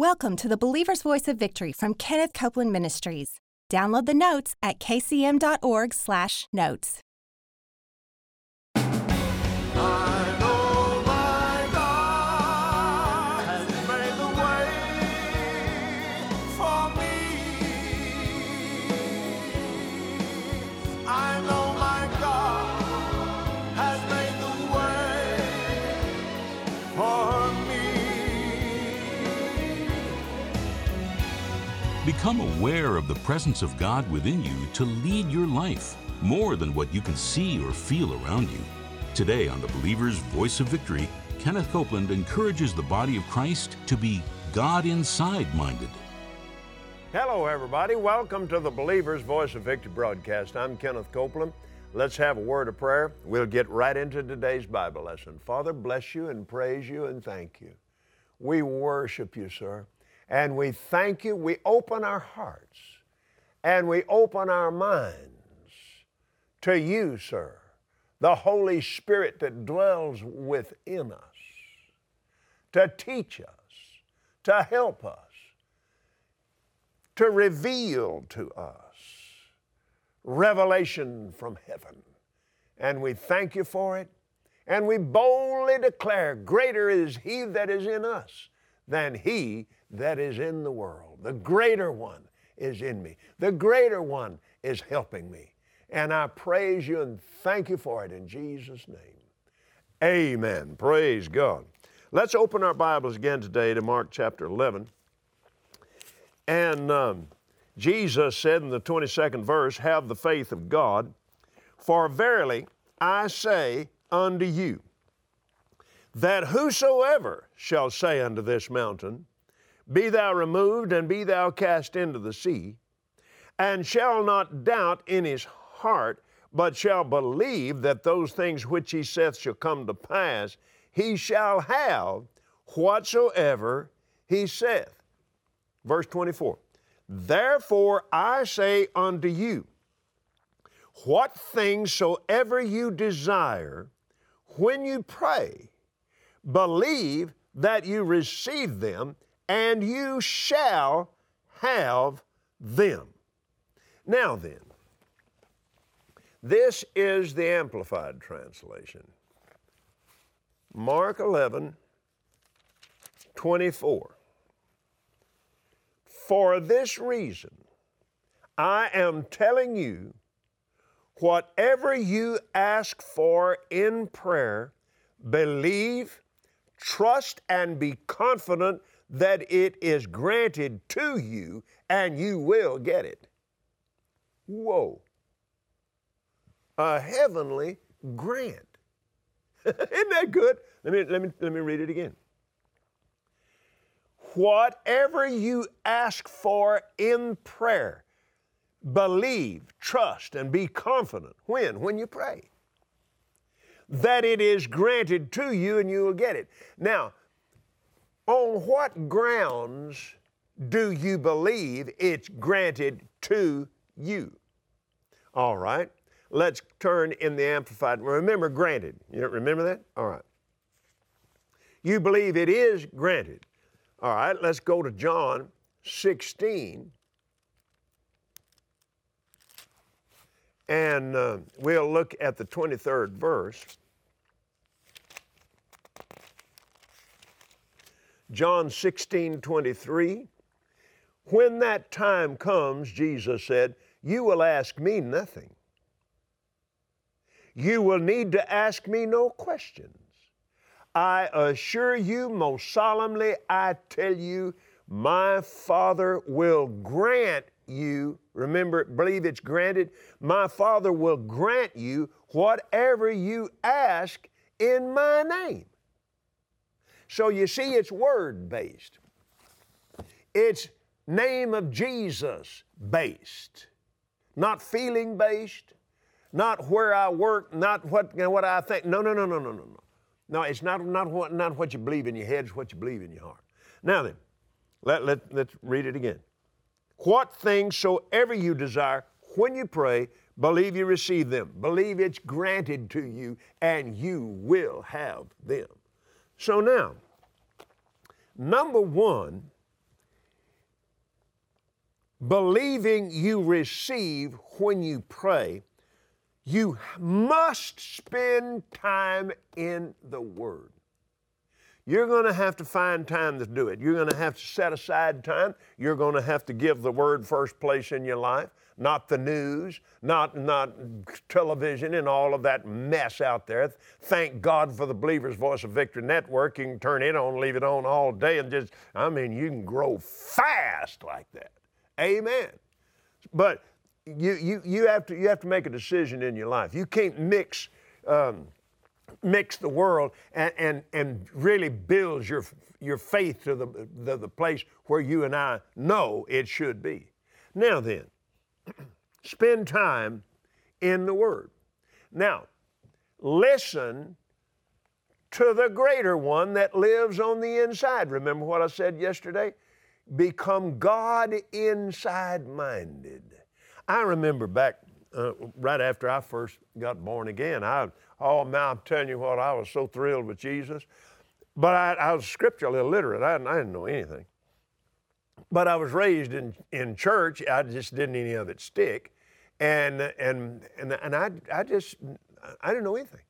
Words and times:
Welcome 0.00 0.36
to 0.36 0.48
the 0.48 0.56
Believer's 0.56 1.02
Voice 1.02 1.28
of 1.28 1.36
Victory 1.36 1.72
from 1.72 1.92
Kenneth 1.92 2.32
Copeland 2.32 2.72
Ministries. 2.72 3.38
Download 3.70 4.06
the 4.06 4.14
notes 4.14 4.56
at 4.62 4.78
kcm.org/notes. 4.78 7.00
Become 32.20 32.58
aware 32.58 32.96
of 32.96 33.08
the 33.08 33.14
presence 33.14 33.62
of 33.62 33.78
God 33.78 34.08
within 34.10 34.44
you 34.44 34.66
to 34.74 34.84
lead 34.84 35.30
your 35.30 35.46
life 35.46 35.96
more 36.20 36.54
than 36.54 36.74
what 36.74 36.92
you 36.92 37.00
can 37.00 37.16
see 37.16 37.64
or 37.64 37.72
feel 37.72 38.12
around 38.12 38.50
you. 38.50 38.58
Today 39.14 39.48
on 39.48 39.62
the 39.62 39.68
Believer's 39.68 40.18
Voice 40.18 40.60
of 40.60 40.68
Victory, 40.68 41.08
Kenneth 41.38 41.72
Copeland 41.72 42.10
encourages 42.10 42.74
the 42.74 42.82
body 42.82 43.16
of 43.16 43.22
Christ 43.30 43.78
to 43.86 43.96
be 43.96 44.22
God 44.52 44.84
inside 44.84 45.46
minded. 45.54 45.88
Hello, 47.10 47.46
everybody. 47.46 47.94
Welcome 47.94 48.46
to 48.48 48.60
the 48.60 48.70
Believer's 48.70 49.22
Voice 49.22 49.54
of 49.54 49.62
Victory 49.62 49.92
broadcast. 49.94 50.56
I'm 50.56 50.76
Kenneth 50.76 51.10
Copeland. 51.12 51.54
Let's 51.94 52.18
have 52.18 52.36
a 52.36 52.42
word 52.42 52.68
of 52.68 52.76
prayer. 52.76 53.12
We'll 53.24 53.46
get 53.46 53.66
right 53.70 53.96
into 53.96 54.22
today's 54.22 54.66
Bible 54.66 55.04
lesson. 55.04 55.40
Father, 55.46 55.72
bless 55.72 56.14
you 56.14 56.28
and 56.28 56.46
praise 56.46 56.86
you 56.86 57.06
and 57.06 57.24
thank 57.24 57.62
you. 57.62 57.72
We 58.40 58.60
worship 58.60 59.38
you, 59.38 59.48
sir, 59.48 59.86
and 60.30 60.56
we 60.56 60.72
thank 60.72 61.24
you. 61.24 61.36
We 61.36 61.58
open 61.64 62.04
our 62.04 62.20
hearts 62.20 62.78
and 63.62 63.88
we 63.88 64.04
open 64.08 64.48
our 64.48 64.70
minds 64.70 65.18
to 66.62 66.78
you, 66.78 67.18
sir, 67.18 67.56
the 68.20 68.34
Holy 68.34 68.80
Spirit 68.80 69.40
that 69.40 69.66
dwells 69.66 70.22
within 70.22 71.12
us, 71.12 71.18
to 72.72 72.92
teach 72.96 73.40
us, 73.40 73.48
to 74.44 74.62
help 74.62 75.04
us 75.04 75.16
to 77.16 77.28
reveal 77.28 78.24
to 78.30 78.50
us 78.52 78.96
revelation 80.24 81.32
from 81.32 81.58
heaven. 81.66 81.96
And 82.78 83.02
we 83.02 83.12
thank 83.12 83.54
you 83.54 83.64
for 83.64 83.98
it. 83.98 84.08
And 84.66 84.86
we 84.86 84.96
boldly 84.96 85.78
declare, 85.78 86.34
Greater 86.34 86.88
is 86.88 87.18
He 87.18 87.44
that 87.44 87.68
is 87.68 87.86
in 87.86 88.06
us 88.06 88.49
than 88.90 89.14
He 89.14 89.66
that 89.92 90.18
is 90.18 90.38
in 90.38 90.62
the 90.62 90.70
world. 90.70 91.20
The 91.22 91.32
greater 91.32 91.90
one 91.92 92.22
is 92.58 92.82
in 92.82 93.02
me, 93.02 93.16
the 93.38 93.52
greater 93.52 94.02
one 94.02 94.38
is 94.62 94.82
helping 94.82 95.30
me. 95.30 95.54
And 95.88 96.12
I 96.12 96.28
praise 96.28 96.86
you 96.86 97.00
and 97.00 97.20
thank 97.42 97.68
you 97.68 97.76
for 97.76 98.04
it 98.04 98.12
in 98.12 98.28
Jesus' 98.28 98.86
name. 98.86 98.98
Amen. 100.04 100.76
Praise 100.76 101.26
God. 101.26 101.64
Let's 102.12 102.34
open 102.34 102.62
our 102.62 102.74
Bibles 102.74 103.16
again 103.16 103.40
today 103.40 103.74
to 103.74 103.82
Mark 103.82 104.08
chapter 104.10 104.44
11. 104.44 104.88
And 106.46 106.90
um, 106.90 107.28
Jesus 107.76 108.36
said 108.36 108.62
in 108.62 108.70
the 108.70 108.80
22nd 108.80 109.42
verse, 109.42 109.78
Have 109.78 110.08
the 110.08 110.16
faith 110.16 110.52
of 110.52 110.68
God, 110.68 111.12
for 111.78 112.08
verily 112.08 112.66
I 113.00 113.26
say 113.28 113.88
unto 114.10 114.44
you, 114.44 114.80
that 116.14 116.48
whosoever 116.48 117.48
shall 117.54 117.90
say 117.90 118.20
unto 118.20 118.42
this 118.42 118.68
mountain, 118.68 119.26
Be 119.92 120.08
thou 120.08 120.32
removed 120.34 120.92
and 120.92 121.08
be 121.08 121.24
thou 121.24 121.50
cast 121.50 121.96
into 121.96 122.18
the 122.18 122.32
sea, 122.32 122.76
and 123.58 123.86
shall 123.86 124.22
not 124.24 124.64
doubt 124.64 125.02
in 125.06 125.24
his 125.24 125.44
heart, 125.44 126.24
but 126.52 126.76
shall 126.76 127.04
believe 127.04 127.82
that 127.82 128.02
those 128.02 128.32
things 128.32 128.66
which 128.66 128.90
he 128.90 129.02
saith 129.02 129.36
shall 129.36 129.54
come 129.54 129.86
to 129.86 129.94
pass, 129.94 130.56
he 130.90 131.16
shall 131.16 131.60
have 131.60 132.24
whatsoever 132.74 133.90
he 134.26 134.46
saith. 134.46 135.02
Verse 135.84 136.06
24 136.06 136.58
Therefore 137.08 138.04
I 138.12 138.44
say 138.44 138.88
unto 138.94 139.28
you, 139.28 139.66
what 141.04 141.34
things 141.34 141.92
soever 141.92 142.60
you 142.60 142.90
desire, 142.90 143.88
when 144.56 144.84
you 144.84 145.02
pray, 145.02 145.69
believe 146.50 147.34
that 147.54 147.84
you 147.84 148.04
receive 148.04 148.80
them, 148.80 149.16
and 149.48 149.82
you 149.82 150.20
shall 150.20 151.10
have 151.60 152.22
them. 152.60 153.08
Now 154.06 154.36
then, 154.36 154.60
this 156.42 156.84
is 156.94 157.34
the 157.34 157.48
Amplified 157.48 158.20
Translation. 158.20 159.06
Mark 160.72 161.20
11, 161.20 161.74
24. 163.34 164.16
For 166.06 166.60
this 166.60 166.98
reason, 166.98 167.50
I 168.56 168.88
am 168.94 169.24
telling 169.30 169.74
you, 169.74 170.14
whatever 171.18 171.94
you 171.94 172.38
ask 172.54 173.02
for 173.02 173.58
in 173.70 174.06
prayer, 174.06 174.72
believe, 175.28 176.22
trust, 176.80 177.40
and 177.48 177.78
be 177.78 177.96
confident 178.06 178.80
that 179.10 179.50
it 179.52 179.76
is 179.82 180.06
granted 180.06 180.80
to 180.88 181.18
you 181.18 181.62
and 181.88 182.18
you 182.18 182.38
will 182.38 182.78
get 182.78 183.04
it. 183.04 183.26
Whoa. 184.46 185.00
A 186.78 187.00
heavenly 187.00 187.78
grant. 188.16 188.66
Isn't 189.64 190.10
that 190.10 190.30
good? 190.30 190.58
Let 190.84 190.92
me, 190.94 191.04
let, 191.04 191.22
me, 191.22 191.30
let 191.40 191.52
me 191.52 191.60
read 191.60 191.80
it 191.80 191.90
again. 191.90 192.14
Whatever 194.34 195.26
you 195.26 195.66
ask 195.84 196.28
for 196.28 196.82
in 196.98 197.36
prayer, 197.42 198.04
believe, 198.92 199.62
trust, 199.80 200.36
and 200.36 200.52
be 200.52 200.68
confident. 200.68 201.34
When? 201.46 201.80
When 201.80 201.98
you 201.98 202.06
pray. 202.06 202.50
That 203.90 204.24
it 204.24 204.40
is 204.40 204.66
granted 204.66 205.32
to 205.32 205.52
you 205.52 205.78
and 205.78 205.90
you 205.90 206.04
will 206.04 206.14
get 206.14 206.36
it. 206.36 206.48
Now, 206.78 207.12
on 208.26 208.64
what 208.64 209.08
grounds 209.08 210.14
do 210.68 210.92
you 210.92 211.18
believe 211.18 211.90
it's 211.98 212.28
granted 212.28 213.02
to 213.22 213.66
you? 213.96 214.32
All 215.34 215.56
right, 215.56 215.90
let's 216.30 216.62
turn 216.78 217.12
in 217.20 217.34
the 217.34 217.44
Amplified. 217.44 218.00
Remember, 218.00 218.48
granted. 218.48 218.96
You 219.12 219.26
remember 219.26 219.64
that? 219.64 219.80
All 219.96 220.06
right. 220.06 220.22
You 221.82 221.98
believe 221.98 222.36
it 222.36 222.48
is 222.48 222.86
granted. 222.94 223.46
All 224.02 224.14
right, 224.14 224.36
let's 224.40 224.60
go 224.60 224.82
to 224.82 224.90
John 224.90 225.48
16. 225.82 226.90
And 230.70 231.16
uh, 231.16 231.38
we'll 231.58 231.92
look 231.92 232.14
at 232.20 232.36
the 232.36 232.44
23rd 232.44 233.10
verse. 233.16 233.66
John 238.30 238.70
16, 238.70 239.40
23. 239.40 240.28
When 241.24 241.58
that 241.58 241.90
time 241.90 242.36
comes, 242.36 242.92
Jesus 242.92 243.44
said, 243.44 243.74
You 244.04 244.22
will 244.22 244.44
ask 244.44 244.78
me 244.78 245.00
nothing. 245.00 245.50
You 247.54 247.82
will 247.82 247.98
need 247.98 248.30
to 248.32 248.52
ask 248.52 248.86
me 248.86 249.06
no 249.06 249.28
questions. 249.28 249.96
I 250.94 251.28
assure 251.32 251.96
you, 251.96 252.28
most 252.28 252.72
solemnly, 252.72 253.34
I 253.48 253.74
tell 253.88 254.14
you, 254.14 254.54
my 254.88 255.40
Father 255.40 256.20
will 256.28 256.68
grant 256.68 257.46
you, 257.70 258.18
remember, 258.34 258.84
believe 258.84 259.24
it's 259.24 259.40
granted, 259.40 259.90
my 260.20 260.48
Father 260.48 260.92
will 260.92 261.16
grant 261.16 261.76
you 261.76 262.10
whatever 262.32 263.10
you 263.10 263.48
ask 263.64 264.28
in 264.58 264.92
my 264.92 265.22
name. 265.22 265.66
So 267.08 267.28
you 267.28 267.46
see, 267.46 267.74
it's 267.74 267.90
word 267.90 268.48
based, 268.48 268.98
it's 270.34 270.68
name 271.06 271.54
of 271.54 271.70
Jesus 271.70 272.62
based, 272.90 273.66
not 274.36 274.62
feeling 274.62 275.16
based, 275.16 275.74
not 276.32 276.68
where 276.70 276.94
I 276.94 277.08
work, 277.08 277.52
not 277.52 277.84
what, 277.86 278.12
you 278.14 278.22
know, 278.22 278.30
what 278.30 278.44
I 278.44 278.60
think. 278.60 278.84
No, 278.84 279.02
no, 279.02 279.12
no, 279.12 279.26
no, 279.26 279.38
no, 279.38 279.50
no, 279.50 279.64
no. 279.64 279.80
No, 280.28 280.42
it's 280.42 280.62
not, 280.62 280.84
not, 280.86 281.10
what, 281.10 281.32
not 281.32 281.56
what 281.56 281.72
you 281.72 281.80
believe 281.80 282.06
in 282.06 282.14
your 282.14 282.26
head, 282.26 282.44
it's 282.44 282.54
what 282.54 282.70
you 282.72 282.78
believe 282.78 283.02
in 283.02 283.10
your 283.10 283.22
heart. 283.22 283.40
Now 283.82 284.04
then, 284.04 284.14
let, 284.84 285.04
let, 285.04 285.34
let's 285.34 285.54
read 285.62 285.86
it 285.86 285.96
again. 285.96 286.20
What 287.04 287.34
things 287.34 287.76
soever 287.76 288.34
you 288.34 288.54
desire, 288.54 289.04
when 289.36 289.54
you 289.54 289.66
pray, 289.66 290.08
believe 290.38 290.76
you 290.76 290.84
receive 290.86 291.30
them. 291.30 291.52
Believe 291.60 291.98
it's 292.00 292.18
granted 292.18 292.90
to 292.90 293.04
you, 293.04 293.36
and 293.62 293.96
you 293.96 294.26
will 294.40 294.82
have 294.82 295.26
them. 295.44 295.66
So 296.36 296.60
now, 296.60 296.94
number 298.36 298.80
one, 298.80 299.42
believing 302.26 303.10
you 303.10 303.42
receive 303.42 304.34
when 304.58 304.82
you 304.82 305.00
pray, 305.08 305.62
you 306.44 306.76
must 306.98 307.80
spend 307.96 308.62
time 308.72 309.30
in 309.56 309.94
the 310.10 310.20
Word. 310.20 310.72
You're 311.86 312.06
going 312.06 312.24
to 312.24 312.32
have 312.32 312.56
to 312.56 312.64
find 312.64 313.06
time 313.06 313.38
to 313.38 313.46
do 313.46 313.68
it. 313.68 313.80
You're 313.80 313.94
going 313.94 314.10
to 314.10 314.16
have 314.16 314.36
to 314.36 314.46
set 314.46 314.72
aside 314.72 315.24
time. 315.24 315.54
You're 315.78 315.96
going 315.96 316.14
to 316.14 316.22
have 316.22 316.44
to 316.46 316.52
give 316.52 316.82
the 316.82 316.92
Word 316.92 317.26
first 317.26 317.58
place 317.58 317.92
in 317.92 318.04
your 318.04 318.16
life, 318.16 318.50
not 318.76 319.08
the 319.08 319.18
news, 319.18 319.80
not, 320.02 320.36
not 320.36 320.72
television 321.28 321.94
and 321.94 322.06
all 322.06 322.34
of 322.34 322.42
that 322.42 322.66
mess 322.66 323.20
out 323.20 323.46
there. 323.46 323.72
Thank 324.02 324.40
God 324.40 324.76
for 324.76 324.86
the 324.86 324.94
Believer's 324.94 325.36
Voice 325.36 325.64
of 325.64 325.70
Victory 325.70 326.02
Network. 326.02 326.58
You 326.58 326.64
can 326.66 326.78
turn 326.78 327.02
it 327.02 327.16
on, 327.16 327.40
leave 327.40 327.56
it 327.56 327.64
on 327.64 327.86
all 327.86 328.12
day, 328.12 328.38
and 328.38 328.50
just, 328.50 328.74
I 328.94 329.08
mean, 329.08 329.32
you 329.32 329.48
can 329.48 329.64
grow 329.64 329.98
fast 329.98 331.02
like 331.02 331.26
that. 331.32 331.52
Amen. 331.98 332.48
But 333.32 333.62
you, 334.06 334.34
you, 334.34 334.62
you, 334.64 334.86
have, 334.86 335.06
to, 335.06 335.16
you 335.16 335.28
have 335.28 335.40
to 335.40 335.46
make 335.46 335.66
a 335.66 335.70
decision 335.70 336.22
in 336.22 336.36
your 336.36 336.48
life. 336.48 336.74
You 336.74 336.86
can't 336.86 337.18
mix. 337.18 337.68
Um, 338.06 338.46
mix 339.22 339.56
the 339.56 339.68
world 339.68 340.12
and, 340.32 340.52
and, 340.58 340.82
and 340.92 341.26
really 341.34 341.68
builds 341.68 342.28
your, 342.28 342.44
your 342.80 342.98
faith 342.98 343.44
to 343.44 343.54
the, 343.54 343.88
the, 344.04 344.16
the 344.16 344.28
place 344.28 344.64
where 344.86 345.00
you 345.00 345.24
and 345.24 345.34
I 345.34 345.60
know 345.76 346.26
it 346.28 346.48
should 346.48 346.82
be. 346.82 347.06
Now 347.54 347.80
then, 347.80 348.04
spend 349.24 349.66
time 349.66 350.22
in 350.80 351.06
the 351.06 351.14
Word. 351.14 351.50
Now, 352.12 352.44
listen 353.20 354.16
to 355.32 355.54
the 355.54 355.68
greater 355.68 356.16
one 356.16 356.54
that 356.54 356.76
lives 356.76 357.20
on 357.20 357.40
the 357.40 357.62
inside. 357.62 358.10
Remember 358.10 358.44
what 358.44 358.62
I 358.62 358.66
said 358.66 358.98
yesterday? 358.98 359.54
Become 360.16 360.78
God 360.78 361.34
inside 361.52 362.48
minded. 362.48 363.22
I 363.86 364.02
remember 364.02 364.46
back 364.46 364.76
uh, 365.16 365.32
right 365.56 365.80
after 365.80 366.08
I 366.08 366.20
first 366.20 366.58
got 366.78 367.04
born 367.04 367.28
again, 367.28 367.64
I, 367.64 367.88
oh 368.20 368.44
man, 368.44 368.62
I'm 368.62 368.80
telling 368.84 369.08
you 369.08 369.18
what, 369.18 369.38
I 369.38 369.52
was 369.54 369.68
so 369.70 369.86
thrilled 369.86 370.26
with 370.26 370.38
Jesus. 370.38 370.84
But 371.56 371.74
I, 371.74 371.92
I 371.94 372.12
was 372.14 372.26
scripturally 372.26 372.78
illiterate. 372.78 373.22
I, 373.22 373.34
I 373.34 373.58
didn't 373.58 373.72
know 373.72 373.86
anything. 373.86 374.24
But 375.52 375.68
I 375.68 375.76
was 375.76 375.92
raised 375.92 376.32
in, 376.32 376.54
in 376.72 376.94
church. 376.94 377.42
I 377.50 377.62
just 377.64 377.94
didn't 377.94 378.16
any 378.16 378.34
of 378.34 378.48
it 378.48 378.60
stick. 378.60 379.12
And, 379.58 380.00
and, 380.18 380.62
and, 380.78 380.92
and 381.02 381.14
I, 381.14 381.30
I 381.52 381.64
just, 381.64 381.96
I 382.62 382.68
didn't 382.68 382.84
know 382.84 382.96
anything. 382.96 383.20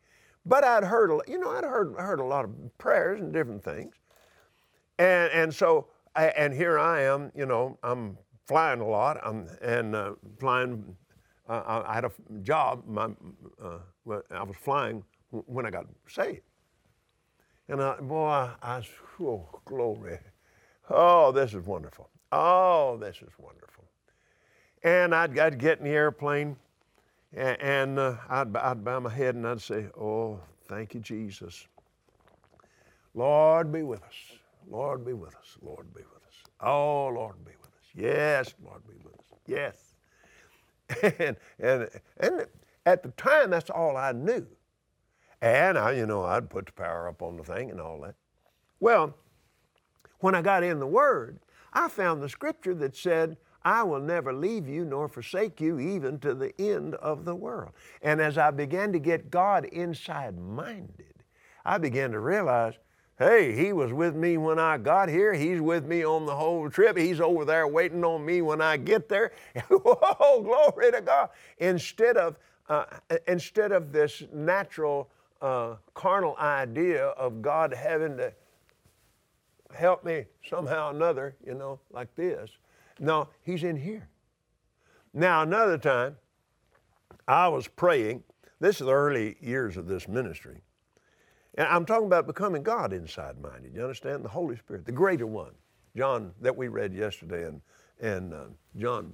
But 0.46 0.64
I'd 0.64 0.84
heard, 0.84 1.10
you 1.26 1.38
know, 1.38 1.50
I'd 1.50 1.64
heard, 1.64 1.94
heard 1.96 2.20
a 2.20 2.24
lot 2.24 2.44
of 2.44 2.78
prayers 2.78 3.20
and 3.20 3.32
different 3.32 3.64
things. 3.64 3.94
And, 4.98 5.32
and 5.32 5.54
so, 5.54 5.88
I, 6.14 6.26
and 6.26 6.52
here 6.52 6.78
I 6.78 7.02
am, 7.02 7.32
you 7.34 7.46
know, 7.46 7.78
I'm 7.82 8.18
flying 8.46 8.80
a 8.80 8.86
lot 8.86 9.18
I'm, 9.24 9.48
and 9.62 9.96
uh, 9.96 10.12
flying. 10.38 10.96
Uh, 11.50 11.82
I 11.84 11.94
had 11.94 12.04
a 12.04 12.12
job. 12.42 12.84
My, 12.86 13.08
uh, 13.60 13.78
I 14.30 14.42
was 14.44 14.56
flying 14.56 15.02
when 15.30 15.66
I 15.66 15.70
got 15.70 15.86
saved. 16.08 16.42
And 17.68 17.82
I, 17.82 17.96
boy, 18.00 18.50
I, 18.62 18.82
oh, 19.20 19.48
glory. 19.64 20.18
Oh, 20.88 21.32
this 21.32 21.52
is 21.54 21.66
wonderful. 21.66 22.08
Oh, 22.30 22.96
this 22.98 23.16
is 23.16 23.32
wonderful. 23.36 23.84
And 24.84 25.12
I'd, 25.12 25.36
I'd 25.38 25.58
get 25.58 25.78
in 25.78 25.84
the 25.84 25.90
airplane 25.90 26.56
and, 27.34 27.60
and 27.60 27.98
uh, 27.98 28.14
I'd, 28.28 28.56
I'd 28.56 28.84
bow 28.84 29.00
my 29.00 29.10
head 29.10 29.34
and 29.34 29.46
I'd 29.46 29.60
say, 29.60 29.86
Oh, 30.00 30.40
thank 30.68 30.94
you, 30.94 31.00
Jesus. 31.00 31.66
Lord, 33.14 33.72
be 33.72 33.82
with 33.82 34.02
us. 34.02 34.14
Lord, 34.68 35.04
be 35.04 35.14
with 35.14 35.34
us. 35.34 35.56
Lord, 35.62 35.92
be 35.94 36.02
with 36.02 36.22
us. 36.28 36.34
Oh, 36.60 37.08
Lord, 37.08 37.44
be 37.44 37.52
with 37.60 37.70
us. 37.70 37.88
Yes, 37.92 38.54
Lord, 38.64 38.82
be 38.86 38.94
with 39.02 39.14
us. 39.14 39.24
Yes. 39.46 39.89
And, 41.18 41.36
and, 41.58 41.88
and 42.18 42.46
at 42.86 43.02
the 43.02 43.10
time, 43.10 43.50
that's 43.50 43.70
all 43.70 43.96
I 43.96 44.12
knew. 44.12 44.46
And 45.42 45.78
I, 45.78 45.92
you 45.92 46.06
know, 46.06 46.24
I'd 46.24 46.50
put 46.50 46.66
the 46.66 46.72
power 46.72 47.08
up 47.08 47.22
on 47.22 47.36
the 47.36 47.44
thing 47.44 47.70
and 47.70 47.80
all 47.80 48.00
that. 48.02 48.14
Well, 48.78 49.14
when 50.18 50.34
I 50.34 50.42
got 50.42 50.62
in 50.62 50.78
the 50.78 50.86
Word, 50.86 51.38
I 51.72 51.88
found 51.88 52.22
the 52.22 52.28
scripture 52.28 52.74
that 52.74 52.96
said, 52.96 53.36
I 53.62 53.82
will 53.82 54.00
never 54.00 54.32
leave 54.32 54.68
you 54.68 54.84
nor 54.84 55.08
forsake 55.08 55.60
you 55.60 55.78
even 55.78 56.18
to 56.20 56.34
the 56.34 56.58
end 56.60 56.94
of 56.96 57.24
the 57.24 57.34
world. 57.34 57.72
And 58.02 58.20
as 58.20 58.38
I 58.38 58.50
began 58.50 58.92
to 58.92 58.98
get 58.98 59.30
God 59.30 59.66
inside 59.66 60.38
minded, 60.38 61.24
I 61.64 61.78
began 61.78 62.10
to 62.12 62.20
realize, 62.20 62.74
hey, 63.20 63.54
He 63.54 63.72
was 63.74 63.92
with 63.92 64.16
me 64.16 64.38
when 64.38 64.58
I 64.58 64.78
got 64.78 65.08
here. 65.10 65.34
He's 65.34 65.60
with 65.60 65.86
me 65.86 66.04
on 66.04 66.24
the 66.24 66.34
whole 66.34 66.68
trip. 66.70 66.96
He's 66.96 67.20
over 67.20 67.44
there 67.44 67.68
waiting 67.68 68.02
on 68.02 68.24
me 68.24 68.40
when 68.40 68.62
I 68.62 68.78
get 68.78 69.08
there. 69.08 69.32
Whoa, 69.68 70.42
glory 70.42 70.90
to 70.90 71.02
God. 71.02 71.28
Instead 71.58 72.16
of, 72.16 72.38
uh, 72.68 72.86
instead 73.28 73.72
of 73.72 73.92
this 73.92 74.22
natural 74.32 75.10
uh, 75.42 75.76
carnal 75.94 76.34
idea 76.38 77.08
of 77.08 77.42
God 77.42 77.74
having 77.74 78.16
to 78.16 78.32
help 79.74 80.02
me 80.02 80.24
somehow 80.48 80.88
or 80.88 80.96
another, 80.96 81.36
you 81.46 81.54
know, 81.54 81.78
like 81.90 82.14
this. 82.16 82.50
No, 82.98 83.28
He's 83.42 83.64
in 83.64 83.76
here. 83.76 84.08
Now, 85.12 85.42
another 85.42 85.76
time, 85.76 86.16
I 87.28 87.48
was 87.48 87.68
praying. 87.68 88.24
This 88.60 88.80
is 88.80 88.86
the 88.86 88.92
early 88.92 89.36
years 89.40 89.76
of 89.76 89.86
this 89.86 90.08
ministry. 90.08 90.62
And 91.60 91.68
I'm 91.68 91.84
talking 91.84 92.06
about 92.06 92.26
becoming 92.26 92.62
God 92.62 92.94
inside 92.94 93.38
minded. 93.38 93.74
You 93.74 93.82
understand? 93.82 94.24
The 94.24 94.30
Holy 94.30 94.56
Spirit, 94.56 94.86
the 94.86 94.92
greater 94.92 95.26
one. 95.26 95.52
John, 95.94 96.32
that 96.40 96.56
we 96.56 96.68
read 96.68 96.94
yesterday, 96.94 97.44
and, 97.44 97.60
and 98.00 98.32
uh, 98.32 98.44
John, 98.78 99.12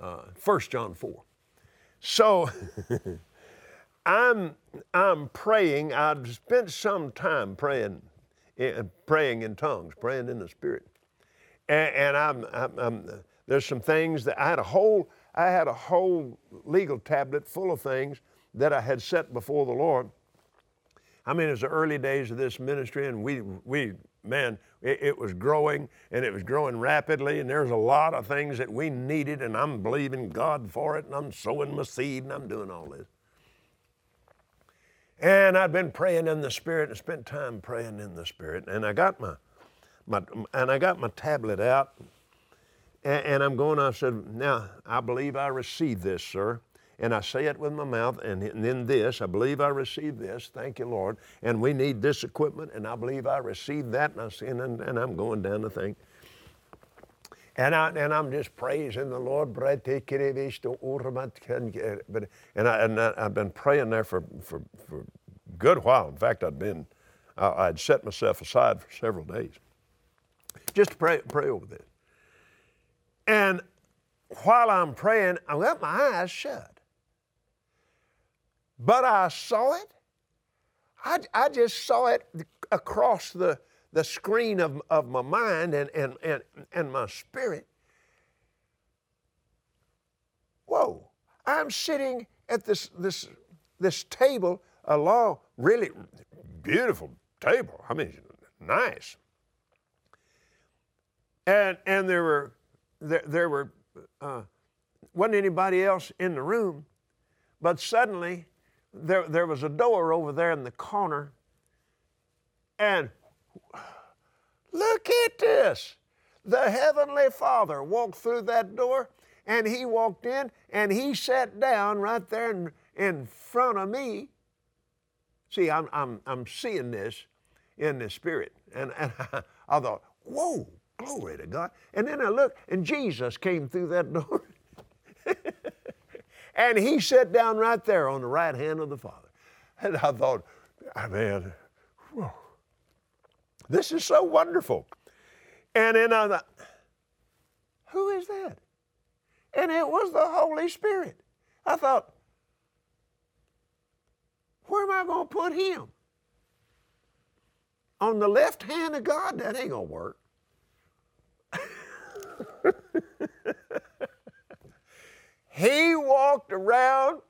uh, 0.00 0.22
1 0.42 0.60
John 0.70 0.94
4. 0.94 1.22
So, 2.00 2.48
I'm, 4.06 4.54
I'm 4.94 5.28
praying. 5.34 5.92
I've 5.92 6.32
spent 6.32 6.70
some 6.70 7.12
time 7.12 7.56
praying, 7.56 8.00
eh, 8.56 8.84
praying 9.04 9.42
in 9.42 9.54
tongues, 9.54 9.92
praying 10.00 10.30
in 10.30 10.38
the 10.38 10.48
Spirit. 10.48 10.86
And, 11.68 11.94
and 11.94 12.16
I'm, 12.16 12.46
I'm, 12.54 12.78
I'm, 12.78 13.10
there's 13.46 13.66
some 13.66 13.80
things 13.80 14.24
that 14.24 14.40
I 14.40 14.48
had 14.48 14.58
a 14.58 14.62
whole, 14.62 15.10
I 15.34 15.48
had 15.48 15.68
a 15.68 15.74
whole 15.74 16.38
legal 16.64 16.98
tablet 17.00 17.46
full 17.46 17.70
of 17.70 17.82
things 17.82 18.22
that 18.54 18.72
I 18.72 18.80
had 18.80 19.02
set 19.02 19.34
before 19.34 19.66
the 19.66 19.72
Lord. 19.72 20.08
I 21.24 21.32
mean, 21.32 21.48
it 21.48 21.52
was 21.52 21.60
the 21.60 21.68
early 21.68 21.98
days 21.98 22.30
of 22.30 22.36
this 22.36 22.58
ministry, 22.58 23.06
and 23.06 23.22
we, 23.22 23.40
we 23.40 23.92
man, 24.24 24.58
it, 24.80 24.98
it, 25.02 25.18
was 25.18 25.32
growing, 25.32 25.88
and 26.10 26.24
it 26.24 26.32
was 26.32 26.42
growing 26.42 26.78
rapidly, 26.78 27.40
and 27.40 27.48
there's 27.48 27.70
a 27.70 27.76
lot 27.76 28.14
of 28.14 28.26
things 28.26 28.58
that 28.58 28.72
we 28.72 28.90
needed, 28.90 29.42
and 29.42 29.56
I'm 29.56 29.82
believing 29.82 30.28
God 30.28 30.70
for 30.70 30.98
it, 30.98 31.06
and 31.06 31.14
I'm 31.14 31.32
sowing 31.32 31.76
my 31.76 31.84
seed, 31.84 32.24
and 32.24 32.32
I'm 32.32 32.48
doing 32.48 32.70
all 32.70 32.86
this. 32.86 33.06
And 35.22 35.56
I'd 35.56 35.72
been 35.72 35.92
praying 35.92 36.26
in 36.26 36.40
the 36.40 36.50
Spirit 36.50 36.88
and 36.88 36.98
spent 36.98 37.26
time 37.26 37.60
praying 37.60 38.00
in 38.00 38.16
the 38.16 38.26
Spirit. 38.26 38.64
And 38.66 38.84
I 38.84 38.92
got 38.92 39.20
my, 39.20 39.34
my 40.04 40.20
and 40.52 40.68
I 40.68 40.78
got 40.78 40.98
my 40.98 41.08
tablet 41.14 41.60
out. 41.60 41.92
And, 43.04 43.24
and 43.24 43.42
I'm 43.42 43.54
going, 43.54 43.78
I 43.78 43.92
said, 43.92 44.34
now 44.34 44.68
I 44.84 45.00
believe 45.00 45.36
I 45.36 45.46
received 45.46 46.02
this, 46.02 46.24
sir. 46.24 46.60
And 47.02 47.12
I 47.12 47.20
say 47.20 47.46
it 47.46 47.58
with 47.58 47.72
my 47.72 47.82
mouth, 47.82 48.20
and, 48.22 48.42
then 48.42 48.86
this, 48.86 49.20
I 49.20 49.26
believe 49.26 49.60
I 49.60 49.68
receive 49.68 50.18
this. 50.18 50.52
Thank 50.54 50.78
you, 50.78 50.86
Lord. 50.86 51.16
And 51.42 51.60
we 51.60 51.72
need 51.72 52.00
this 52.00 52.22
equipment, 52.22 52.70
and 52.74 52.86
I 52.86 52.94
believe 52.94 53.26
I 53.26 53.38
received 53.38 53.90
that. 53.90 54.12
And, 54.12 54.20
I 54.20 54.28
see, 54.28 54.46
and, 54.46 54.60
and 54.60 54.98
I'm 54.98 55.16
going 55.16 55.42
down 55.42 55.62
the 55.62 55.70
thing. 55.70 55.96
And, 57.56 57.74
I, 57.74 57.88
and 57.90 58.14
I'm 58.14 58.30
just 58.30 58.54
praising 58.54 59.10
the 59.10 59.18
Lord. 59.18 59.58
And, 59.58 59.82
I, 62.68 62.84
and 62.84 63.00
I, 63.00 63.20
have 63.20 63.34
been 63.34 63.50
praying 63.50 63.90
there 63.90 64.04
for, 64.04 64.22
for, 64.40 64.62
for 64.86 65.00
a 65.00 65.56
good 65.58 65.82
while. 65.82 66.08
In 66.08 66.16
fact, 66.16 66.44
I'd 66.44 66.58
been, 66.58 66.86
I, 67.36 67.66
would 67.66 67.80
set 67.80 68.04
myself 68.04 68.40
aside 68.40 68.80
for 68.80 68.90
several 68.92 69.24
days 69.24 69.54
just 70.72 70.92
to 70.92 70.96
pray, 70.96 71.20
pray 71.28 71.48
over 71.48 71.66
this. 71.66 71.82
And 73.26 73.60
while 74.44 74.70
I'm 74.70 74.94
praying, 74.94 75.38
I 75.48 75.58
got 75.58 75.82
my 75.82 75.88
eyes 75.88 76.30
shut. 76.30 76.71
But 78.84 79.04
I 79.04 79.28
saw 79.28 79.74
it. 79.74 79.92
I, 81.04 81.18
I 81.32 81.48
just 81.48 81.86
saw 81.86 82.06
it 82.06 82.26
across 82.72 83.30
the, 83.30 83.58
the 83.92 84.02
screen 84.02 84.58
of, 84.58 84.82
of 84.90 85.08
my 85.08 85.22
mind 85.22 85.74
and, 85.74 85.88
and, 85.90 86.14
and, 86.22 86.42
and 86.72 86.92
my 86.92 87.06
spirit. 87.06 87.66
Whoa, 90.66 91.08
I'm 91.46 91.70
sitting 91.70 92.26
at 92.48 92.64
this, 92.64 92.90
this, 92.98 93.28
this 93.78 94.04
table, 94.04 94.62
a 94.84 94.96
long, 94.96 95.38
really 95.56 95.90
beautiful 96.62 97.10
table. 97.40 97.84
I 97.88 97.94
mean, 97.94 98.18
nice. 98.58 99.16
And, 101.46 101.76
and 101.86 102.08
there 102.08 102.24
were, 102.24 102.52
there, 103.00 103.22
there 103.26 103.48
were, 103.48 103.72
uh, 104.20 104.42
wasn't 105.14 105.36
anybody 105.36 105.84
else 105.84 106.10
in 106.18 106.34
the 106.34 106.42
room, 106.42 106.86
but 107.60 107.78
suddenly 107.78 108.46
there, 108.94 109.28
there 109.28 109.46
was 109.46 109.62
a 109.62 109.68
door 109.68 110.12
over 110.12 110.32
there 110.32 110.52
in 110.52 110.64
the 110.64 110.70
corner, 110.72 111.32
and 112.78 113.10
Look 114.72 115.08
at 115.26 115.38
this. 115.38 115.96
the 116.44 116.70
Heavenly 116.70 117.30
Father 117.30 117.82
walked 117.82 118.16
through 118.16 118.42
that 118.42 118.74
door 118.74 119.10
and 119.46 119.66
He 119.66 119.84
walked 119.84 120.26
in 120.26 120.50
and 120.70 120.90
He 120.90 121.14
sat 121.14 121.60
down 121.60 121.98
right 121.98 122.26
there 122.28 122.50
in, 122.50 122.72
in 122.96 123.26
front 123.26 123.78
of 123.78 123.88
me. 123.88 124.28
See, 125.50 125.70
I'm, 125.70 125.88
I'm, 125.92 126.20
I'm 126.26 126.46
seeing 126.46 126.90
this 126.90 127.26
in 127.76 127.98
the 127.98 128.08
Spirit. 128.08 128.52
And, 128.74 128.92
and 128.98 129.12
I 129.68 129.80
thought, 129.80 130.02
whoa, 130.24 130.66
glory 130.96 131.36
to 131.36 131.46
God. 131.46 131.70
And 131.92 132.06
then 132.06 132.22
I 132.22 132.30
looked 132.30 132.58
and 132.70 132.84
Jesus 132.84 133.36
came 133.36 133.68
through 133.68 133.88
that 133.88 134.12
door. 134.14 134.42
And 136.54 136.78
He 136.78 137.00
sat 137.00 137.32
down 137.32 137.56
right 137.56 137.82
there 137.84 138.08
on 138.08 138.20
the 138.20 138.26
right 138.26 138.54
hand 138.54 138.80
of 138.80 138.88
the 138.88 138.98
Father. 138.98 139.28
And 139.80 139.96
I 139.96 140.12
thought, 140.12 140.44
oh, 140.96 141.08
man, 141.08 141.52
this 143.68 143.90
is 143.92 144.04
so 144.04 144.22
wonderful. 144.22 144.86
And 145.74 145.96
then 145.96 146.12
I 146.12 146.28
thought, 146.28 146.46
who 147.90 148.10
is 148.10 148.26
that? 148.26 148.58
And 149.54 149.70
it 149.70 149.86
was 149.86 150.12
the 150.12 150.26
Holy 150.26 150.68
Spirit. 150.68 151.20
I 151.66 151.76
thought, 151.76 152.12
where 154.64 154.84
am 154.84 154.90
I 154.90 155.04
going 155.06 155.28
to 155.28 155.34
put 155.34 155.52
him? 155.52 155.88
On 158.00 158.18
the 158.18 158.28
left 158.28 158.62
hand 158.62 158.94
of 158.94 159.04
God? 159.04 159.38
That 159.38 159.56
ain't 159.56 159.70
going 159.70 159.86
to 159.86 159.92
work. 159.92 160.18
he 165.52 165.94
walked 165.94 166.52
around 166.52 167.20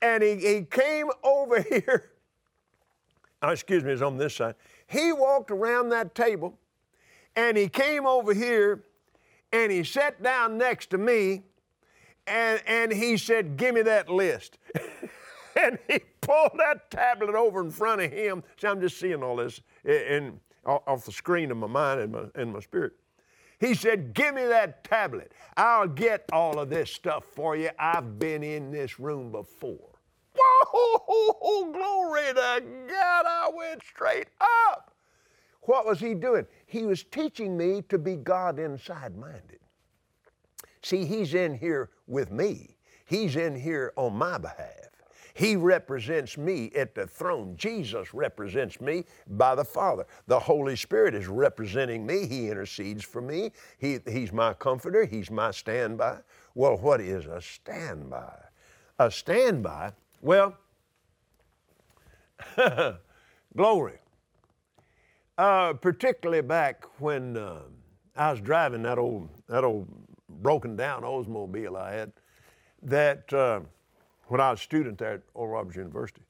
and 0.00 0.22
he, 0.22 0.36
he 0.36 0.62
came 0.62 1.08
over 1.22 1.60
here. 1.68 2.10
Oh, 3.42 3.50
excuse 3.50 3.84
me, 3.84 3.92
it's 3.92 4.02
on 4.02 4.16
this 4.16 4.34
side. 4.34 4.54
He 4.86 5.12
walked 5.12 5.50
around 5.50 5.90
that 5.90 6.14
table 6.14 6.58
and 7.34 7.56
he 7.56 7.68
came 7.68 8.06
over 8.06 8.32
here 8.32 8.84
and 9.52 9.70
he 9.70 9.82
sat 9.84 10.22
down 10.22 10.56
next 10.58 10.90
to 10.90 10.98
me 10.98 11.42
and, 12.26 12.62
and 12.66 12.92
he 12.92 13.16
said, 13.16 13.56
Give 13.56 13.74
me 13.74 13.82
that 13.82 14.08
list. 14.08 14.58
and 15.60 15.78
he 15.88 16.00
pulled 16.20 16.52
that 16.58 16.90
tablet 16.90 17.34
over 17.34 17.60
in 17.60 17.70
front 17.70 18.00
of 18.00 18.12
him. 18.12 18.44
See, 18.60 18.66
I'm 18.66 18.80
just 18.80 18.98
seeing 18.98 19.22
all 19.22 19.36
this 19.36 19.60
in, 19.84 20.40
off 20.64 21.04
the 21.04 21.12
screen 21.12 21.50
of 21.50 21.56
my 21.56 21.66
mind 21.66 22.00
and 22.00 22.12
my, 22.12 22.24
and 22.34 22.52
my 22.52 22.60
spirit. 22.60 22.92
He 23.58 23.74
said, 23.74 24.14
Give 24.14 24.34
me 24.34 24.44
that 24.46 24.84
tablet. 24.84 25.32
I'll 25.56 25.88
get 25.88 26.24
all 26.32 26.58
of 26.58 26.68
this 26.68 26.90
stuff 26.90 27.24
for 27.24 27.56
you. 27.56 27.70
I've 27.78 28.18
been 28.18 28.42
in 28.42 28.70
this 28.70 29.00
room 29.00 29.32
before. 29.32 29.90
Whoa, 30.34 31.72
glory 31.72 32.26
to 32.34 32.62
God. 32.88 33.24
I 33.26 33.50
went 33.54 33.82
straight 33.82 34.28
up. 34.40 34.92
What 35.62 35.86
was 35.86 35.98
he 35.98 36.14
doing? 36.14 36.46
He 36.66 36.84
was 36.84 37.02
teaching 37.02 37.56
me 37.56 37.82
to 37.88 37.98
be 37.98 38.16
God 38.16 38.58
inside 38.58 39.16
minded. 39.16 39.60
See, 40.82 41.04
he's 41.04 41.34
in 41.34 41.54
here 41.54 41.90
with 42.06 42.30
me, 42.30 42.76
he's 43.06 43.36
in 43.36 43.56
here 43.56 43.92
on 43.96 44.16
my 44.16 44.38
behalf. 44.38 44.85
He 45.36 45.54
represents 45.54 46.38
me 46.38 46.70
at 46.74 46.94
the 46.94 47.06
throne. 47.06 47.56
Jesus 47.58 48.14
represents 48.14 48.80
me 48.80 49.04
by 49.28 49.54
the 49.54 49.66
Father. 49.66 50.06
The 50.26 50.40
Holy 50.40 50.76
Spirit 50.76 51.14
is 51.14 51.26
representing 51.26 52.06
me. 52.06 52.26
He 52.26 52.48
intercedes 52.48 53.04
for 53.04 53.20
me. 53.20 53.50
He, 53.76 53.98
he's 54.08 54.32
my 54.32 54.54
comforter. 54.54 55.04
He's 55.04 55.30
my 55.30 55.50
standby. 55.50 56.20
Well, 56.54 56.78
what 56.78 57.02
is 57.02 57.26
a 57.26 57.42
standby? 57.42 58.34
A 58.98 59.10
standby, 59.10 59.92
well, 60.22 60.56
glory. 63.56 63.98
Uh, 65.36 65.74
particularly 65.74 66.40
back 66.40 66.86
when 66.98 67.36
uh, 67.36 67.60
I 68.16 68.30
was 68.30 68.40
driving 68.40 68.84
that 68.84 68.96
old, 68.96 69.28
that 69.48 69.64
old 69.64 69.86
broken 70.40 70.76
down 70.76 71.02
Oldsmobile 71.02 71.78
I 71.78 71.92
had, 71.92 72.12
that 72.82 73.30
uh, 73.34 73.60
when 74.26 74.40
I 74.40 74.50
was 74.50 74.60
a 74.60 74.62
student 74.62 74.98
there 74.98 75.14
at 75.14 75.22
Oral 75.34 75.54
Roberts 75.54 75.76
University. 75.76 76.22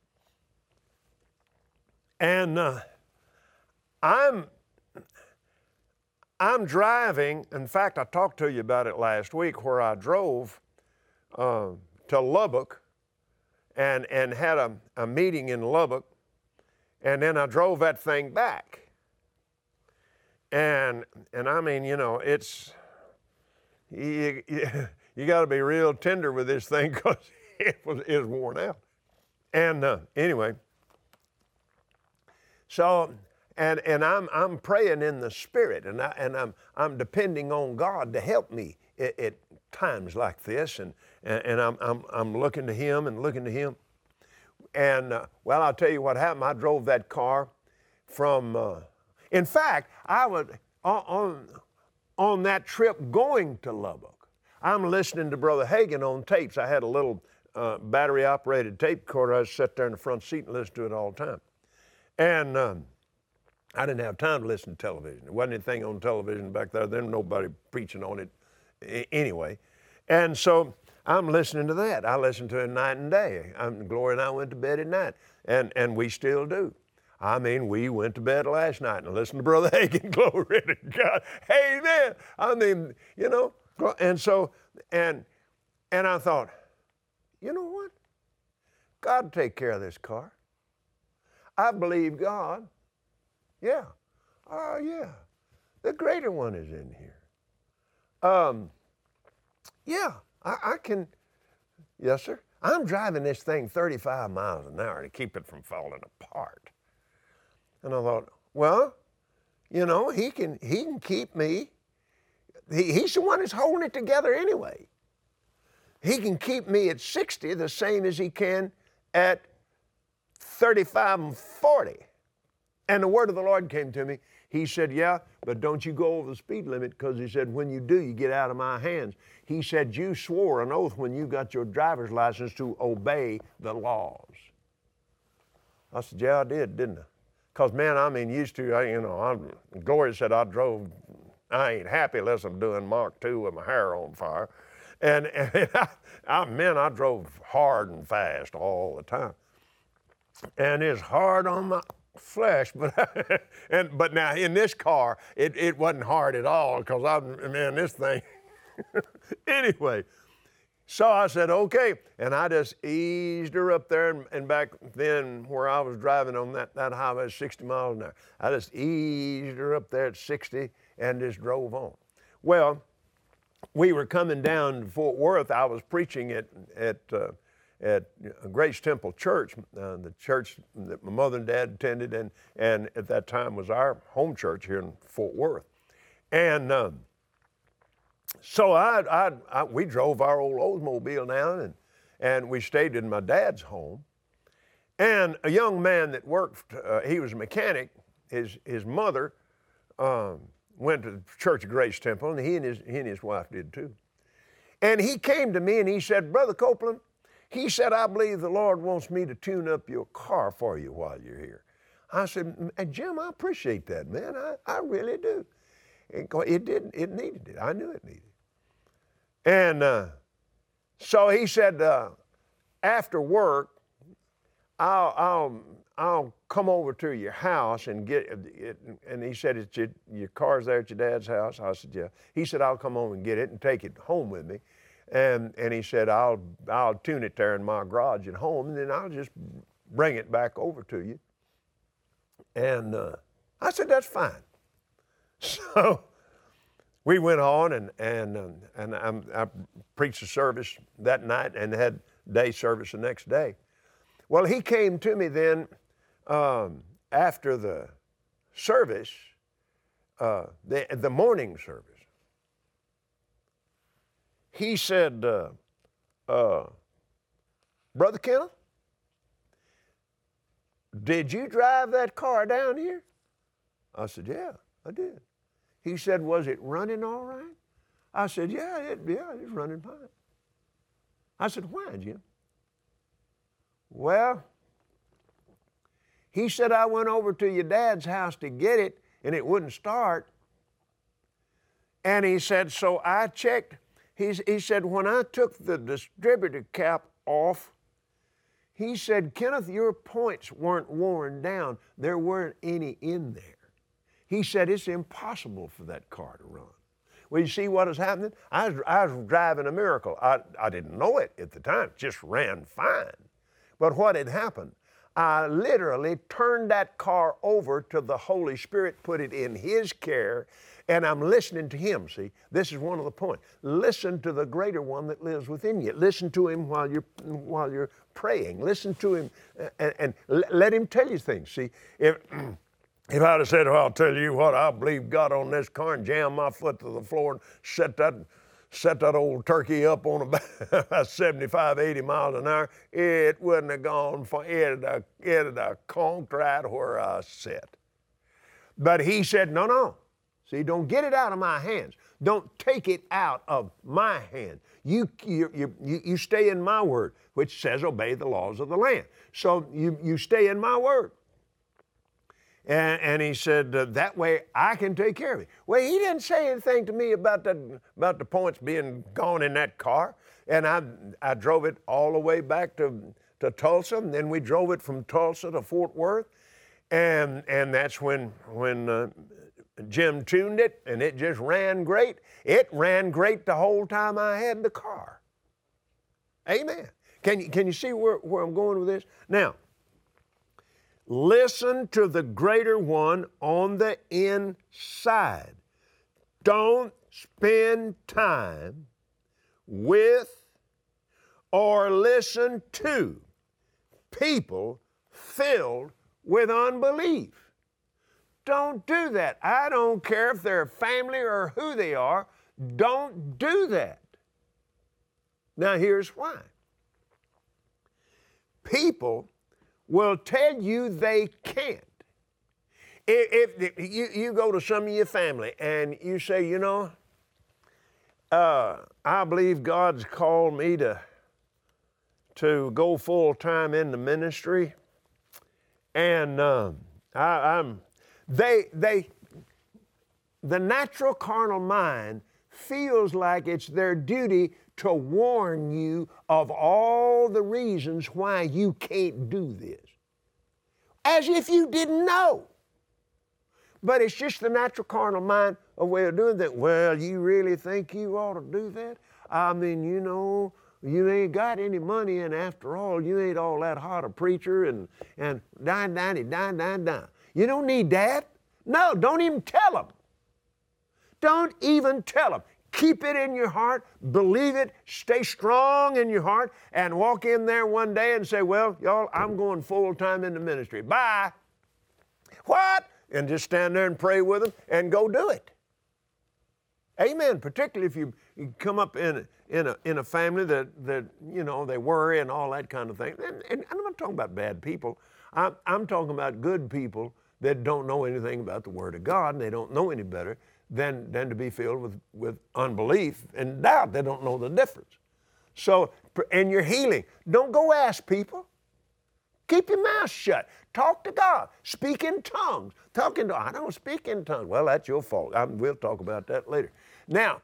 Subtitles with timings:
[2.21, 2.81] And uh,
[4.03, 4.47] I'm,
[6.41, 10.61] I'm driving, in fact, I talked to you about it last week, where I drove
[11.37, 11.71] uh,
[12.09, 12.83] to Lubbock
[13.77, 16.05] and, and had a, a meeting in Lubbock,
[17.03, 18.89] and then I drove that thing back.
[20.53, 22.73] And, and I mean, you know, it's,
[23.91, 27.17] you, you, you got to be real tender with this thing because
[27.61, 28.79] it was, it was worn out.
[29.53, 30.55] And uh, anyway,
[32.69, 33.15] so,
[33.57, 37.77] and, and I'm, I'm praying in the Spirit and, I, and I'm, I'm depending on
[37.77, 39.35] God to help me at, at
[39.73, 40.79] times like this.
[40.79, 43.77] And, and, I'm, I'm, I'm looking to Him and looking to Him.
[44.75, 46.45] And uh, well, I'll tell you what happened.
[46.45, 47.49] I drove that car
[48.07, 48.81] from, uh,
[49.31, 51.49] in fact, I would, on,
[52.19, 54.29] on that trip going to Lubbock,
[54.63, 56.59] I'm listening to Brother Hagin on tapes.
[56.59, 57.23] I had a little
[57.57, 59.35] uh, battery operated tape recorder.
[59.35, 61.41] I sat there in the front seat and listened to it all the time.
[62.19, 62.85] And um,
[63.75, 65.21] I didn't have time to listen to television.
[65.25, 66.87] There wasn't anything on television back there.
[66.87, 69.59] There was nobody preaching on it anyway.
[70.09, 70.75] And so
[71.07, 72.05] I'm listening to that.
[72.05, 73.53] I listen to it night and day.
[73.59, 76.75] I'm, Gloria and I went to bed at night, and, and we still do.
[77.21, 80.11] I mean, we went to bed last night and listened to Brother Hagin.
[80.11, 81.23] Glory to God.
[81.51, 82.15] Amen.
[82.39, 83.53] I mean, you know,
[83.99, 84.51] and so,
[84.93, 85.25] and,
[85.93, 86.51] and I thought,
[87.41, 87.91] you know what?
[89.01, 90.33] God take care of this car.
[91.57, 92.67] I believe God.
[93.61, 93.85] Yeah.
[94.51, 95.11] Oh, yeah.
[95.83, 97.17] The greater one is in here.
[98.29, 98.71] Um,
[99.85, 100.15] yeah,
[100.45, 101.07] I, I can.
[102.03, 102.41] Yes, sir.
[102.63, 106.71] I'm driving this thing 35 miles an hour to keep it from falling apart.
[107.83, 108.95] And I thought, well,
[109.71, 111.71] you know, he can, he can keep me.
[112.73, 114.89] He, he's the one that's holding it together anyway.
[116.03, 118.71] He can keep me at 60 the same as he can
[119.15, 119.43] at
[120.39, 121.97] 35 and 40.
[122.89, 124.19] And the word of the Lord came to me.
[124.49, 127.71] He said, Yeah, but don't you go over the speed limit because he said, When
[127.71, 129.15] you do, you get out of my hands.
[129.45, 133.73] He said, You swore an oath when you got your driver's license to obey the
[133.73, 134.35] laws.
[135.93, 137.03] I said, Yeah, I did, didn't I?
[137.53, 139.51] Because, man, I mean, used to, I, you know, I'm,
[139.83, 140.91] Gloria said I drove,
[141.51, 144.51] I ain't happy unless I'm doing Mach 2 with my hair on fire.
[145.01, 145.89] And, and I,
[146.27, 149.33] I, man, I drove hard and fast all the time.
[150.59, 151.81] And it's hard on my
[152.17, 157.05] flesh, but and but now in this car, it, it wasn't hard at all because
[157.05, 158.23] I'm man, this thing.
[159.47, 160.05] anyway,
[160.87, 161.95] So I said, okay.
[162.19, 164.11] And I just eased her up there.
[164.11, 168.05] And, and back then, where I was driving on that, that highway, 60 miles an
[168.05, 171.93] hour, I just eased her up there at 60 and just drove on.
[172.43, 172.83] Well,
[173.75, 175.51] we were coming down to Fort Worth.
[175.51, 176.47] I was preaching at,
[176.77, 177.29] at, uh,
[177.83, 178.05] at
[178.53, 183.07] Grace Temple Church, uh, the church that my mother and dad attended, and, and at
[183.09, 185.65] that time was our home church here in Fort Worth.
[186.33, 187.01] And um,
[188.41, 191.75] so I, I, I, we drove our old Oldsmobile down and,
[192.21, 194.05] and we stayed in my dad's home.
[194.99, 197.91] And a young man that worked, uh, he was a mechanic,
[198.29, 199.35] his, his mother
[199.99, 200.41] um,
[200.77, 203.47] went to the Church of Grace Temple, and he and, his, he and his wife
[203.51, 203.95] did too.
[204.83, 207.01] And he came to me and he said, Brother Copeland,
[207.49, 210.93] he said, I believe the Lord wants me to tune up your car for you
[210.93, 211.65] while you're here.
[212.13, 214.35] I said, Jim, I appreciate that, man.
[214.37, 215.45] I, I really do.
[216.11, 217.57] It didn't, it needed it.
[217.61, 219.51] I knew it needed it.
[219.51, 220.07] And uh,
[220.99, 222.11] so he said, uh,
[222.83, 223.71] after work,
[224.79, 225.61] I'll, I'll,
[225.99, 228.77] I'll come over to your house and get it.
[229.09, 231.61] And he said, it's your, your car's there at your dad's house.
[231.61, 232.09] I said, yeah.
[232.35, 234.61] He said, I'll come home and get it and take it home with me.
[235.13, 236.41] And, and he said, I'll,
[236.71, 239.31] I'll tune it there in my garage at home, and then I'll just
[239.93, 241.19] bring it back over to you.
[242.57, 243.13] And uh,
[243.61, 244.33] I said, that's fine.
[245.39, 246.03] So
[247.05, 249.47] we went on and, and, um, and I, I
[249.95, 252.01] preached a service that night and had
[252.33, 253.55] day service the next day.
[254.29, 255.69] Well, he came to me then
[256.27, 257.89] um, after the
[258.55, 259.11] service,
[260.19, 261.93] uh, the, the morning service.
[264.51, 265.51] He said, uh,
[266.29, 266.67] uh,
[267.95, 268.51] Brother Kenneth,
[271.05, 273.03] did you drive that car down here?
[273.95, 274.53] I said, Yeah,
[274.87, 275.21] I did.
[275.83, 277.45] He said, Was it running all right?
[278.15, 280.09] I said, Yeah, it, yeah, it's running fine.
[281.39, 282.23] I said, Why, Jim?
[283.91, 284.45] Well,
[286.31, 289.73] he said, I went over to your dad's house to get it and it wouldn't
[289.73, 290.29] start.
[292.05, 293.77] And he said, So I checked.
[294.15, 297.73] He's, he said, When I took the distributor cap off,
[298.75, 301.79] he said, Kenneth, your points weren't worn down.
[301.97, 303.57] There weren't any in there.
[304.27, 306.67] He said it's impossible for that car to run.
[307.31, 308.33] Well, you see what is happening?
[308.53, 310.17] I was, I was driving a miracle.
[310.21, 313.11] I, I didn't know it at the time, it just ran fine.
[313.79, 314.73] But what had happened?
[315.17, 320.47] I literally turned that car over to the Holy Spirit, put it in His care,
[320.89, 322.07] and I'm listening to Him.
[322.09, 323.43] See, this is one of the points.
[323.63, 325.93] Listen to the greater one that lives within you.
[325.95, 328.61] Listen to Him while you're, while you're praying.
[328.61, 329.31] Listen to Him
[329.79, 331.51] and, and let Him tell you things.
[331.51, 332.19] See, if.
[333.09, 335.95] If I'd have said, well, I'll tell you what, I believe God on this car
[335.95, 338.15] and jam my foot to the floor and set that,
[338.77, 340.23] set that old turkey up on
[340.73, 345.57] about 75, 80 miles an hour, it wouldn't have gone for it, would uh, it'd
[345.57, 347.77] have uh, conked right where I sat.
[348.79, 349.95] But he said, no, no.
[350.51, 351.95] See, don't get it out of my hands.
[352.23, 354.61] Don't take it out of my hand.
[354.85, 358.77] You, you, you, you stay in my word, which says obey the laws of the
[358.77, 359.07] land.
[359.33, 361.11] So you, you stay in my word.
[362.67, 365.49] And, and he said, uh, that way I can take care of it.
[365.67, 369.55] Well, he didn't say anything to me about the, about the points being gone in
[369.55, 370.17] that car.
[370.49, 370.83] And I,
[371.23, 373.99] I drove it all the way back to, to Tulsa.
[373.99, 376.27] And then we drove it from Tulsa to Fort Worth.
[376.91, 379.09] And, and that's when, when uh,
[379.89, 382.17] Jim tuned it and it just ran great.
[382.45, 385.21] It ran great the whole time I had the car.
[386.49, 386.89] Amen.
[387.23, 389.05] Can you, can you see where, where I'm going with this?
[389.29, 389.55] Now,
[391.07, 395.55] Listen to the greater one on the inside.
[396.43, 398.87] Don't spend time
[399.67, 400.47] with
[401.53, 403.21] or listen to
[404.11, 405.93] people filled
[406.25, 407.53] with unbelief.
[408.45, 409.39] Don't do that.
[409.43, 412.27] I don't care if they're family or who they are.
[412.77, 414.01] Don't do that.
[415.57, 416.37] Now, here's why
[418.63, 419.31] people
[419.89, 421.81] will tell you they can't.
[423.07, 426.91] If, if, you, you go to some of your family and you say, you know,
[428.33, 431.01] uh, I believe God's called me to,
[432.37, 434.75] to go full time in the ministry,
[435.95, 436.79] and um,
[437.15, 437.81] I, I'm,
[438.29, 439.09] they, they,
[440.43, 442.23] the natural carnal mind
[442.57, 449.31] feels like it's their duty to warn you of all the reasons why you can't
[449.31, 449.81] do this.
[451.05, 452.45] As if you didn't know.
[453.83, 456.55] But it's just the natural carnal mind a way of doing that.
[456.55, 458.97] Well, you really think you ought to do that?
[459.31, 463.61] I mean, you know, you ain't got any money, and after all, you ain't all
[463.61, 464.89] that hot a preacher, and
[465.19, 467.07] and dine, dine, dine, dine, dine.
[467.35, 468.29] You don't need that.
[468.65, 469.87] No, don't even tell them.
[471.21, 472.43] Don't even tell them.
[472.73, 477.47] Keep it in your heart, believe it, stay strong in your heart, and walk in
[477.47, 480.83] there one day and say, Well, y'all, I'm going full time into ministry.
[480.83, 481.33] Bye.
[482.45, 482.87] What?
[483.11, 485.51] And just stand there and pray with them and go do it.
[487.01, 487.41] Amen.
[487.41, 491.45] Particularly if you, you come up in, in, a, in a family that, that, you
[491.45, 493.15] know, they worry and all that kind of thing.
[493.27, 494.99] And, and I'm not talking about bad people.
[495.33, 499.35] I'm, I'm talking about good people that don't know anything about the Word of God
[499.35, 500.39] and they don't know any better
[500.71, 503.93] than, than to be filled with, with unbelief and doubt.
[503.93, 504.95] They don't know the difference.
[505.55, 505.91] So,
[506.33, 507.05] and you're healing.
[507.29, 508.47] Don't go ask people.
[509.49, 510.49] Keep your mouth shut.
[510.75, 511.49] Talk to God.
[511.63, 512.75] Speak in tongues.
[512.93, 514.47] Talking to I don't speak in tongues.
[514.49, 515.35] Well, that's your fault.
[515.35, 516.73] I, we'll talk about that later.
[517.07, 517.43] Now,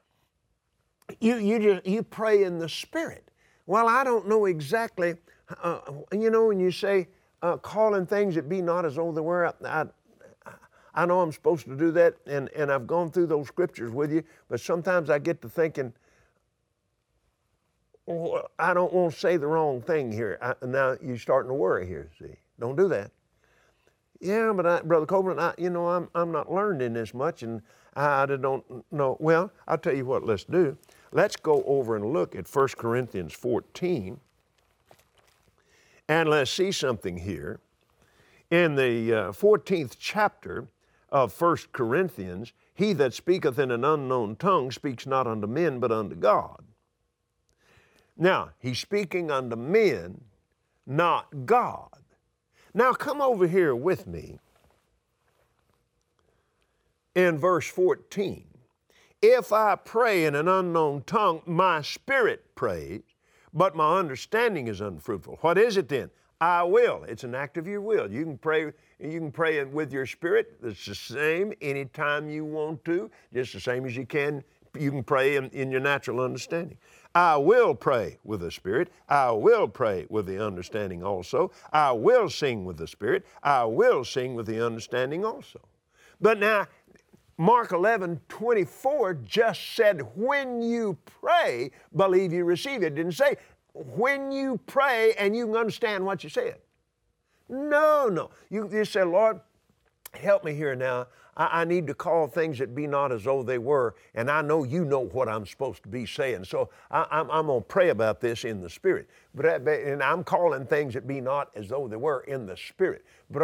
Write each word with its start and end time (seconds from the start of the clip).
you 1.21 1.37
you 1.37 1.59
just 1.59 1.87
you 1.87 2.03
pray 2.03 2.45
in 2.45 2.59
the 2.59 2.69
Spirit. 2.69 3.31
Well, 3.67 3.89
I 3.89 4.05
don't 4.05 4.29
know 4.29 4.47
exactly. 4.47 5.15
Uh, 5.63 5.81
you 6.13 6.31
know, 6.31 6.47
when 6.47 6.59
you 6.59 6.71
say 6.71 7.09
uh, 7.43 7.57
calling 7.57 8.07
things 8.07 8.35
that 8.35 8.49
be 8.49 8.61
not 8.63 8.85
as 8.85 8.97
though 8.97 9.13
they 9.13 9.21
were, 9.21 9.55
I, 9.65 9.85
I 10.95 11.07
know 11.07 11.21
I'm 11.21 11.33
supposed 11.33 11.65
to 11.67 11.77
do 11.77 11.91
that, 11.93 12.17
and, 12.27 12.51
and 12.51 12.71
I've 12.71 12.87
gone 12.87 13.11
through 13.11 13.27
those 13.27 13.49
scriptures 13.49 13.93
with 13.93 14.13
you, 14.13 14.23
but 14.49 14.61
sometimes 14.61 15.09
I 15.09 15.19
get 15.19 15.41
to 15.43 15.49
thinking, 15.49 15.93
oh, 18.07 18.43
I 18.59 18.75
don't 18.75 18.93
want 18.93 19.15
to 19.15 19.19
say 19.19 19.37
the 19.39 19.47
wrong 19.47 19.81
thing 19.81 20.13
here. 20.13 20.39
I, 20.43 20.55
now 20.67 20.97
you're 21.03 21.17
starting 21.17 21.49
to 21.49 21.55
worry 21.55 21.87
here, 21.87 22.11
see. 22.19 22.37
Don't 22.61 22.77
do 22.77 22.89
that. 22.89 23.11
Yeah, 24.21 24.53
but 24.55 24.67
I, 24.67 24.81
Brother 24.83 25.07
Copeland, 25.07 25.41
I, 25.41 25.55
you 25.59 25.71
know, 25.71 25.89
I'm, 25.89 26.09
I'm 26.15 26.31
not 26.31 26.53
learned 26.53 26.83
in 26.83 26.93
this 26.93 27.15
much, 27.15 27.43
and 27.43 27.63
I, 27.97 28.23
I 28.23 28.27
don't 28.27 28.65
know. 28.93 29.17
Well, 29.19 29.51
I'll 29.67 29.79
tell 29.79 29.95
you 29.95 30.05
what, 30.05 30.25
let's 30.25 30.45
do. 30.45 30.77
Let's 31.11 31.37
go 31.37 31.63
over 31.67 31.97
and 31.97 32.13
look 32.13 32.37
at 32.37 32.47
1 32.49 32.69
Corinthians 32.77 33.33
14, 33.33 34.21
and 36.09 36.29
let's 36.29 36.51
see 36.51 36.71
something 36.71 37.17
here. 37.17 37.61
In 38.51 38.75
the 38.75 39.13
uh, 39.13 39.33
14th 39.33 39.97
chapter, 39.99 40.69
of 41.13 41.39
1 41.39 41.57
Corinthians, 41.73 42.53
he 42.75 42.95
that 42.95 43.13
speaketh 43.13 43.59
in 43.59 43.71
an 43.71 43.85
unknown 43.85 44.35
tongue 44.35 44.73
speaks 44.73 45.07
not 45.07 45.27
unto 45.27 45.47
men, 45.47 45.79
but 45.79 45.93
unto 45.93 46.17
God. 46.17 46.65
Now, 48.17 48.51
he's 48.59 48.79
speaking 48.79 49.31
unto 49.31 49.55
men, 49.55 50.23
not 50.87 51.47
God. 51.47 51.91
Now, 52.73 52.95
come 52.95 53.21
over 53.21 53.47
here 53.47 53.77
with 53.77 54.07
me 54.07 54.39
in 57.15 57.39
verse 57.39 57.69
14. 57.69 58.47
If 59.21 59.53
I 59.53 59.77
pray 59.77 60.25
in 60.25 60.35
an 60.35 60.49
unknown 60.49 61.03
tongue, 61.03 61.43
my 61.45 61.83
spirit 61.83 62.55
prays, 62.55 63.03
but 63.53 63.77
my 63.77 63.99
understanding 63.99 64.67
is 64.67 64.81
unfruitful. 64.81 65.39
What 65.43 65.59
is 65.59 65.77
it 65.77 65.91
then? 65.91 66.11
I 66.43 66.65
will. 66.65 67.05
It's 67.07 67.23
an 67.23 67.37
act 67.37 67.57
of 67.57 67.69
your 67.69 67.81
will. 67.81 68.11
You 68.11 68.25
can 68.25 68.37
pray 68.37 68.73
you 68.99 69.21
can 69.21 69.31
pray 69.31 69.63
with 69.63 69.93
your 69.93 70.07
spirit. 70.07 70.57
It's 70.61 70.87
the 70.87 70.95
same 70.97 71.53
anytime 71.63 72.29
you 72.29 72.45
want 72.45 72.85
to, 72.87 73.13
just 73.33 73.53
the 73.53 73.61
same 73.61 73.87
as 73.87 73.97
you 73.97 74.05
can. 74.05 74.43
You 74.77 74.91
can 74.91 75.05
pray 75.05 75.37
in, 75.37 75.51
in 75.51 75.71
your 75.71 75.81
natural 75.81 76.19
understanding. 76.19 76.79
I 77.15 77.37
will 77.37 77.77
pray 77.77 78.19
with 78.25 78.41
the 78.41 78.51
Spirit. 78.51 78.91
I 79.09 79.31
will 79.33 79.69
pray 79.69 80.07
with 80.09 80.27
the 80.27 80.45
understanding 80.45 81.05
also. 81.05 81.53
I 81.73 81.93
will 81.93 82.31
sing 82.31 82.65
with 82.65 82.79
the 82.79 82.87
Spirit. 82.89 83.25
I 83.43 83.65
will 83.65 84.03
sing 84.03 84.35
with 84.35 84.47
the 84.47 84.65
understanding 84.65 85.25
also. 85.25 85.61
But 86.21 86.39
now, 86.39 86.67
Mark 87.39 87.73
11, 87.73 88.21
24 88.29 89.15
just 89.25 89.75
said, 89.75 90.01
when 90.17 90.63
you 90.63 90.97
pray, 91.21 91.71
believe 91.97 92.33
you 92.33 92.45
receive 92.45 92.83
it. 92.83 92.87
it 92.87 92.95
didn't 92.95 93.13
say, 93.13 93.37
when 93.75 94.33
you 94.33 94.61
pray 94.67 95.15
and 95.19 95.35
you 95.35 95.47
can 95.47 95.57
understand 95.57 96.05
what 96.05 96.23
you 96.23 96.31
said. 96.31 96.57
No, 97.49 98.09
no. 98.09 98.31
You 98.51 98.69
just 98.69 98.93
say, 98.93 99.03
Lord, 99.03 99.41
help 100.15 100.45
me 100.45 100.55
here 100.55 100.75
now. 100.75 101.07
I, 101.37 101.63
I, 101.63 101.65
need 101.65 101.87
to 101.87 101.95
call 101.95 102.27
things 102.27 102.59
that 102.59 102.75
be 102.75 102.87
not 102.87 103.11
as 103.13 103.25
though 103.25 103.43
they 103.43 103.59
were, 103.59 103.95
and 104.15 104.31
I 104.31 104.43
know 104.43 104.65
you 104.65 104.85
know 104.85 105.07
what 105.07 105.29
I'm 105.29 105.47
supposed 105.47 105.83
to 105.85 105.89
be 105.89 106.05
saying. 106.05 106.45
So 106.45 106.69
I, 106.91 107.21
am 107.21 107.47
going 107.47 107.61
to 107.61 107.67
pray 107.67 107.89
about 107.89 108.21
this 108.21 108.45
in 108.45 108.61
the 108.61 108.69
Spirit. 108.69 109.09
But 109.35 109.67
and 109.67 110.03
I'm 110.03 110.25
calling 110.25 110.67
things 110.67 110.93
that 110.95 111.07
be 111.07 111.21
not 111.21 111.51
as 111.57 111.69
though 111.69 111.89
they 111.89 111.97
were 111.97 112.21
in 112.29 112.45
the 112.45 112.57
Spirit. 112.57 113.05
And 113.35 113.43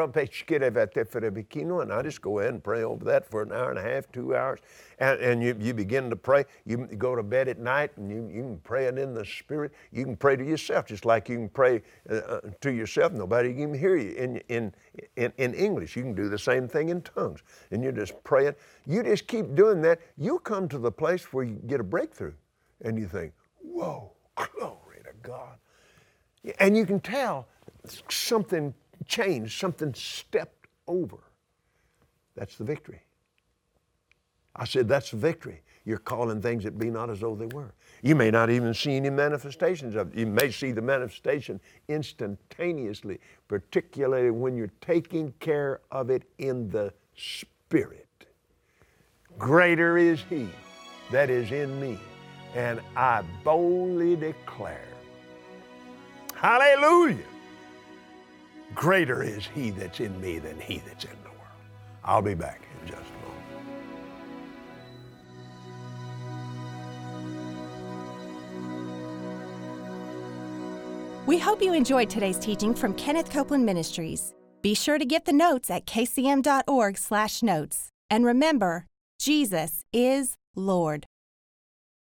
I 1.93 2.03
just 2.03 2.21
go 2.21 2.39
ahead 2.41 2.53
and 2.53 2.63
pray 2.63 2.83
over 2.83 3.05
that 3.07 3.31
for 3.31 3.43
an 3.43 3.53
hour 3.53 3.71
and 3.71 3.79
a 3.79 3.83
half, 3.83 4.13
two 4.13 4.37
hours 4.37 4.61
and, 4.99 5.21
and 5.21 5.43
you, 5.43 5.57
you 5.59 5.75
begin 5.75 6.11
to 6.11 6.17
pray. 6.17 6.45
You 6.67 6.87
go 6.99 7.15
to 7.15 7.23
bed 7.23 7.49
at 7.49 7.59
night 7.59 7.97
and 7.97 8.11
you, 8.11 8.29
you 8.33 8.43
can 8.43 8.59
pray 8.59 8.87
it 8.87 8.99
in 8.99 9.15
the 9.15 9.25
Spirit. 9.25 9.73
You 9.93 10.05
can 10.05 10.17
pray 10.17 10.37
to 10.37 10.45
yourself 10.45 10.87
just 10.87 11.05
like 11.05 11.29
you 11.29 11.37
can 11.37 11.49
pray 11.49 11.83
uh, 12.11 12.15
uh 12.15 12.41
to 12.61 12.73
yourself. 12.73 13.13
Nobody 13.13 13.55
can 13.55 13.75
hear 13.75 13.97
you 13.97 14.15
in, 14.15 14.39
in, 14.49 14.75
in, 15.17 15.33
in 15.39 15.55
English. 15.55 15.97
You 15.97 16.03
can 16.03 16.15
do 16.15 16.29
the 16.29 16.39
same 16.39 16.69
thing 16.69 16.89
in 16.89 17.03
tongues. 17.03 17.41
And 17.71 17.83
you're 17.83 17.93
just 17.93 18.23
praying. 18.25 18.55
You 18.87 19.03
just 19.03 19.27
keep 19.27 19.55
doing 19.55 19.83
that. 19.83 20.01
You'll 20.17 20.39
come 20.39 20.69
to 20.69 20.79
the 20.79 20.93
place 20.93 21.33
where 21.33 21.45
you 21.45 21.61
get 21.67 21.81
a 21.81 21.85
breakthrough 21.85 22.35
and 22.83 22.99
you 22.99 23.07
think, 23.07 23.33
whoa, 23.61 24.13
glory 24.35 24.99
to 25.05 25.13
God. 25.23 25.57
And 26.59 26.77
you 26.77 26.87
can 26.87 27.01
tell 27.01 27.47
something 28.09 28.75
changed, 29.07 29.59
something 29.59 29.93
stepped 29.95 30.67
over. 30.87 31.19
That's 32.35 32.57
the 32.57 32.65
victory. 32.65 33.03
I 34.55 34.65
said, 34.65 34.89
that's 34.89 35.11
the 35.11 35.17
victory. 35.17 35.63
You're 35.89 35.97
calling 35.97 36.43
things 36.43 36.65
that 36.65 36.79
be 36.79 36.91
not 36.91 37.09
as 37.09 37.21
though 37.21 37.35
they 37.35 37.47
were. 37.47 37.73
You 38.03 38.15
may 38.15 38.31
not 38.31 38.51
even 38.51 38.75
see 38.75 38.97
any 38.97 39.09
manifestations 39.09 39.95
of 39.95 40.13
it. 40.13 40.19
You 40.19 40.27
may 40.27 40.51
see 40.51 40.71
the 40.71 40.83
manifestation 40.83 41.59
instantaneously, 41.89 43.19
particularly 43.49 44.31
when 44.31 44.55
you're 44.55 44.71
taking 44.83 45.33
care 45.41 45.81
of 45.91 46.11
it 46.11 46.25
in 46.37 46.69
the 46.69 46.93
Spirit. 47.17 48.07
Greater 49.39 49.97
is 49.97 50.21
He 50.29 50.51
that 51.11 51.31
is 51.31 51.53
in 51.53 51.81
me, 51.81 51.99
and 52.55 52.83
I 52.95 53.23
boldly 53.43 54.15
declare, 54.15 54.85
Hallelujah! 56.35 57.17
Greater 58.75 59.23
is 59.23 59.47
He 59.55 59.71
that's 59.71 60.01
in 60.01 60.21
me 60.21 60.39
than 60.39 60.61
He 60.61 60.83
that's 60.87 61.05
in 61.05 61.17
the 61.23 61.31
world. 61.31 61.63
I'll 62.05 62.21
be 62.21 62.35
back 62.35 62.61
in 62.83 62.91
just 62.91 63.18
We 71.29 71.37
hope 71.37 71.61
you 71.61 71.75
enjoyed 71.75 72.09
today's 72.09 72.39
teaching 72.39 72.75
from 72.75 72.95
Kenneth 72.95 73.29
Copeland 73.29 73.67
Ministries. 73.67 74.33
Be 74.63 74.73
sure 74.73 74.97
to 74.97 75.05
get 75.05 75.27
the 75.27 75.33
notes 75.35 75.69
at 75.69 75.85
kcm.org/notes. 75.85 77.89
And 78.11 78.25
remember, 78.25 78.87
Jesus 79.21 79.85
is 79.93 80.37
Lord. 80.57 81.05